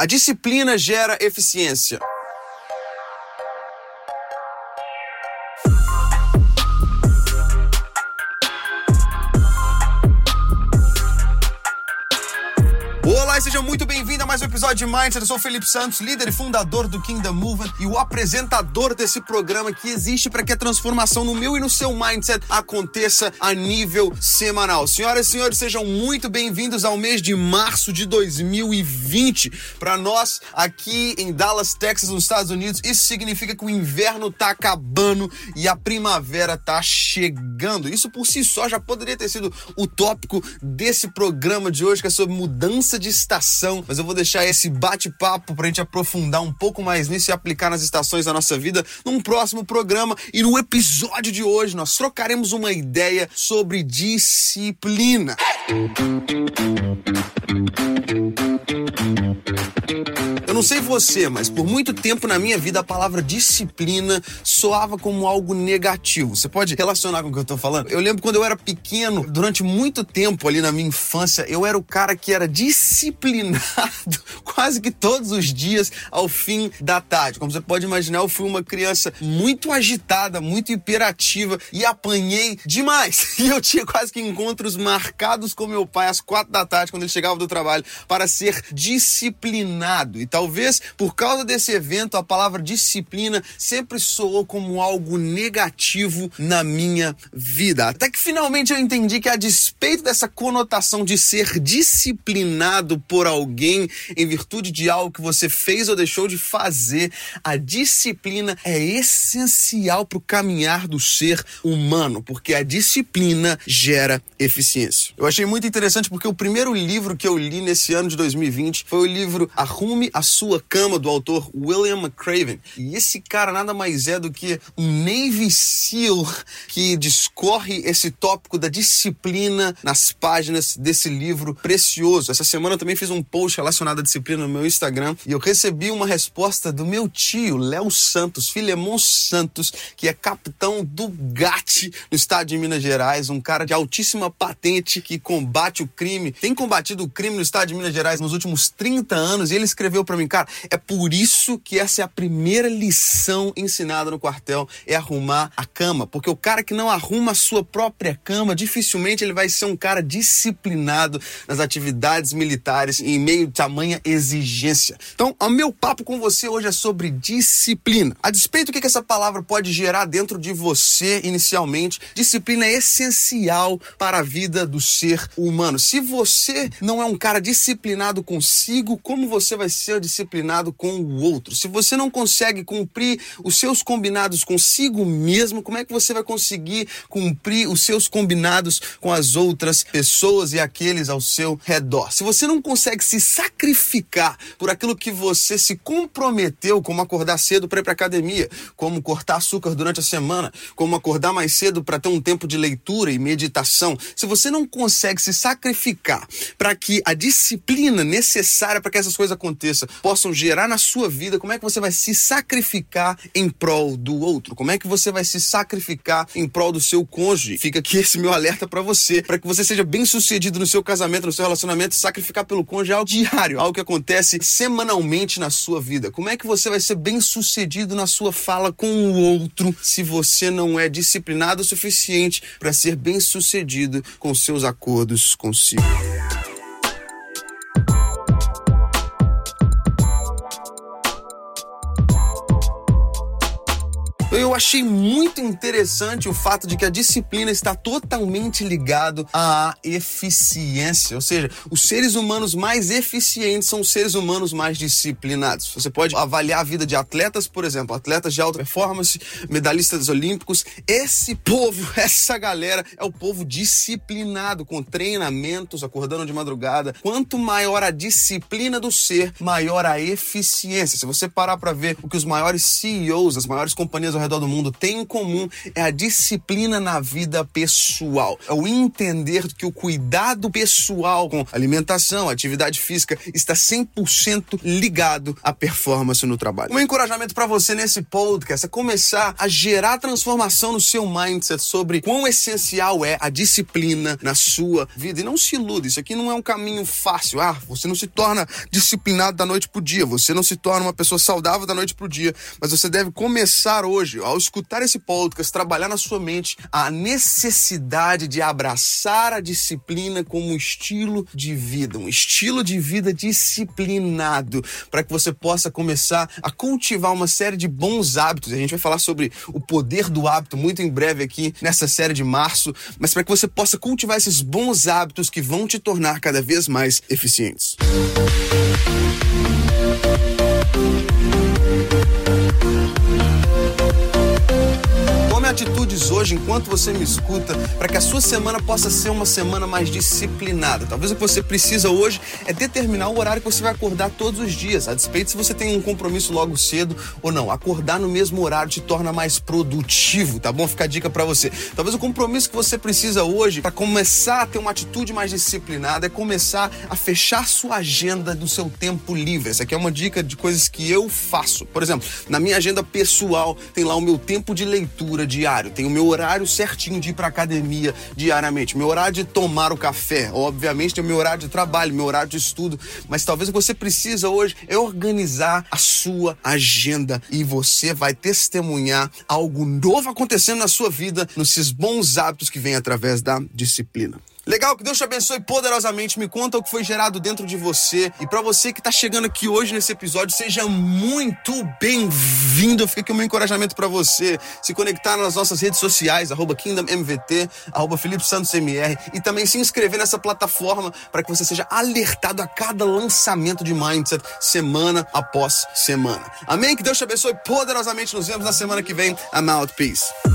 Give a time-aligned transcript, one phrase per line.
[0.00, 2.00] A disciplina gera eficiência.
[13.12, 15.18] Olá e seja muito bem-vindo a mais um episódio de Mindset.
[15.18, 19.20] Eu sou o Felipe Santos, líder e fundador do Kingdom Movement e o apresentador desse
[19.20, 23.52] programa que existe para que a transformação no meu e no seu mindset aconteça a
[23.52, 24.86] nível semanal.
[24.86, 29.50] Senhoras e senhores, sejam muito bem-vindos ao mês de março de 2020.
[29.80, 34.50] Para nós, aqui em Dallas, Texas, nos Estados Unidos, isso significa que o inverno tá
[34.50, 37.88] acabando e a primavera tá chegando.
[37.88, 42.06] Isso por si só já poderia ter sido o tópico desse programa de hoje, que
[42.06, 46.52] é sobre mudança de estação, mas eu vou deixar esse bate-papo pra gente aprofundar um
[46.52, 50.14] pouco mais nisso e aplicar nas estações da nossa vida num próximo programa.
[50.32, 55.36] E no episódio de hoje nós trocaremos uma ideia sobre disciplina.
[60.60, 65.26] Não sei você, mas por muito tempo na minha vida a palavra disciplina soava como
[65.26, 66.36] algo negativo.
[66.36, 67.88] Você pode relacionar com o que eu tô falando?
[67.88, 71.78] Eu lembro quando eu era pequeno, durante muito tempo ali na minha infância, eu era
[71.78, 73.58] o cara que era disciplinado
[74.44, 77.38] quase que todos os dias ao fim da tarde.
[77.38, 83.28] Como você pode imaginar, eu fui uma criança muito agitada, muito hiperativa e apanhei demais.
[83.40, 87.04] E eu tinha quase que encontros marcados com meu pai às quatro da tarde, quando
[87.04, 90.20] ele chegava do trabalho, para ser disciplinado.
[90.20, 90.49] E talvez
[90.96, 97.88] por causa desse evento, a palavra disciplina sempre soou como algo negativo na minha vida.
[97.88, 103.88] Até que finalmente eu entendi que, a despeito dessa conotação de ser disciplinado por alguém
[104.16, 107.12] em virtude de algo que você fez ou deixou de fazer,
[107.42, 115.14] a disciplina é essencial para o caminhar do ser humano, porque a disciplina gera eficiência.
[115.16, 118.84] Eu achei muito interessante porque o primeiro livro que eu li nesse ano de 2020
[118.88, 122.58] foi o livro Arrume a Sua Cama, do autor William McCraven.
[122.74, 126.26] E esse cara nada mais é do que um Navy SEAL
[126.66, 132.30] que discorre esse tópico da disciplina nas páginas desse livro precioso.
[132.30, 135.38] Essa semana eu também fiz um post relacionado à disciplina no meu Instagram e eu
[135.38, 141.90] recebi uma resposta do meu tio, Léo Santos, Filemon Santos, que é capitão do GAT
[142.10, 146.54] no estado de Minas Gerais, um cara de altíssima patente que combate o crime, tem
[146.54, 150.02] combatido o crime no estado de Minas Gerais nos últimos 30 anos e ele escreveu
[150.02, 154.68] para mim, cara, é por isso que essa é a primeira lição ensinada no quartel,
[154.86, 159.22] é arrumar a cama, porque o cara que não arruma a sua própria cama, dificilmente
[159.22, 164.96] ele vai ser um cara disciplinado nas atividades militares em meio a tamanha exigência.
[165.14, 168.16] Então, o meu papo com você hoje é sobre disciplina.
[168.22, 173.80] A despeito do que essa palavra pode gerar dentro de você inicialmente, disciplina é essencial
[173.98, 175.78] para a vida do ser humano.
[175.78, 181.22] Se você não é um cara disciplinado consigo, como você vai ser disciplinado com o
[181.22, 181.54] outro?
[181.54, 186.22] Se você não consegue cumprir os seus combinados consigo mesmo, como é que você vai
[186.22, 192.12] conseguir cumprir os seus combinados com as outras pessoas e aqueles ao seu redor?
[192.12, 197.68] Se você não consegue se sacrificar por aquilo que você se comprometeu, como acordar cedo
[197.68, 201.98] para ir para academia, como cortar açúcar durante a semana, como acordar mais cedo para
[201.98, 206.26] ter um tempo de leitura e meditação, se você não consegue se sacrificar
[206.58, 211.38] para que a disciplina necessária para que essas coisas aconteçam possam gerar na sua vida,
[211.38, 214.54] como é que você vai se sacrificar em prol do outro?
[214.54, 217.58] Como é que você vai se sacrificar em prol do seu cônjuge?
[217.58, 220.82] Fica aqui esse meu alerta para você, para que você seja bem sucedido no seu
[220.82, 225.50] casamento, no seu relacionamento, sacrificar pelo cônjuge é algo diário, algo que acontece semanalmente na
[225.50, 226.10] sua vida.
[226.10, 230.02] Como é que você vai ser bem sucedido na sua fala com o outro se
[230.02, 235.82] você não é disciplinado o suficiente para ser bem sucedido com seus acordos consigo?
[244.50, 251.14] Eu achei muito interessante o fato de que a disciplina está totalmente ligado à eficiência,
[251.14, 255.72] ou seja, os seres humanos mais eficientes são os seres humanos mais disciplinados.
[255.72, 260.64] Você pode avaliar a vida de atletas, por exemplo, atletas de alta performance, medalhistas olímpicos.
[260.84, 266.92] Esse povo, essa galera é o povo disciplinado, com treinamentos, acordando de madrugada.
[267.00, 270.98] Quanto maior a disciplina do ser, maior a eficiência.
[270.98, 274.39] Se você parar para ver o que os maiores CEOs, as maiores companhias ao redor
[274.40, 278.38] do mundo têm em comum é a disciplina na vida pessoal.
[278.48, 285.52] É o entender que o cuidado pessoal com alimentação, atividade física está 100% ligado à
[285.52, 286.72] performance no trabalho.
[286.72, 292.00] Um encorajamento para você nesse podcast é começar a gerar transformação no seu mindset sobre
[292.00, 295.20] quão essencial é a disciplina na sua vida.
[295.20, 297.40] E não se ilude, isso aqui não é um caminho fácil.
[297.40, 300.92] Ah, você não se torna disciplinado da noite pro dia, você não se torna uma
[300.92, 305.52] pessoa saudável da noite pro dia, mas você deve começar hoje, ao escutar esse podcast,
[305.52, 311.98] trabalhar na sua mente a necessidade de abraçar a disciplina como um estilo de vida,
[311.98, 317.66] um estilo de vida disciplinado, para que você possa começar a cultivar uma série de
[317.66, 318.52] bons hábitos.
[318.52, 322.14] A gente vai falar sobre o poder do hábito muito em breve aqui nessa série
[322.14, 326.20] de março, mas para que você possa cultivar esses bons hábitos que vão te tornar
[326.20, 327.76] cada vez mais eficientes.
[327.80, 329.09] atitudes
[336.20, 339.88] hoje, enquanto você me escuta, para que a sua semana possa ser uma semana mais
[339.88, 340.84] disciplinada.
[340.84, 344.38] Talvez o que você precisa hoje é determinar o horário que você vai acordar todos
[344.38, 347.50] os dias, a despeito se você tem um compromisso logo cedo ou não.
[347.50, 350.68] Acordar no mesmo horário te torna mais produtivo, tá bom?
[350.68, 351.50] Fica a dica para você.
[351.74, 356.06] Talvez o compromisso que você precisa hoje para começar a ter uma atitude mais disciplinada
[356.06, 359.48] é começar a fechar sua agenda do seu tempo livre.
[359.48, 361.64] Essa aqui é uma dica de coisas que eu faço.
[361.64, 365.70] Por exemplo, na minha agenda pessoal tem lá o meu tempo de leitura diário diário,
[365.70, 370.30] tenho meu horário certinho de ir para academia diariamente, meu horário de tomar o café,
[370.32, 372.78] obviamente tem o meu horário de trabalho, meu horário de estudo,
[373.08, 378.14] mas talvez o que você precisa hoje é organizar a sua agenda e você vai
[378.14, 384.18] testemunhar algo novo acontecendo na sua vida, nesses bons hábitos que vêm através da disciplina.
[384.46, 386.18] Legal, que Deus te abençoe poderosamente.
[386.18, 388.10] Me conta o que foi gerado dentro de você.
[388.20, 392.88] E para você que tá chegando aqui hoje nesse episódio, seja muito bem-vindo.
[392.88, 397.50] Fica aqui o meu encorajamento para você se conectar nas nossas redes sociais, arroba KingdomMVT,
[397.72, 402.42] arroba Felipe Santos MR, e também se inscrever nessa plataforma para que você seja alertado
[402.42, 406.24] a cada lançamento de Mindset, semana após semana.
[406.46, 406.74] Amém?
[406.74, 408.14] Que Deus te abençoe poderosamente.
[408.14, 409.16] Nos vemos na semana que vem.
[409.34, 409.74] I'm out.
[409.74, 410.29] Peace.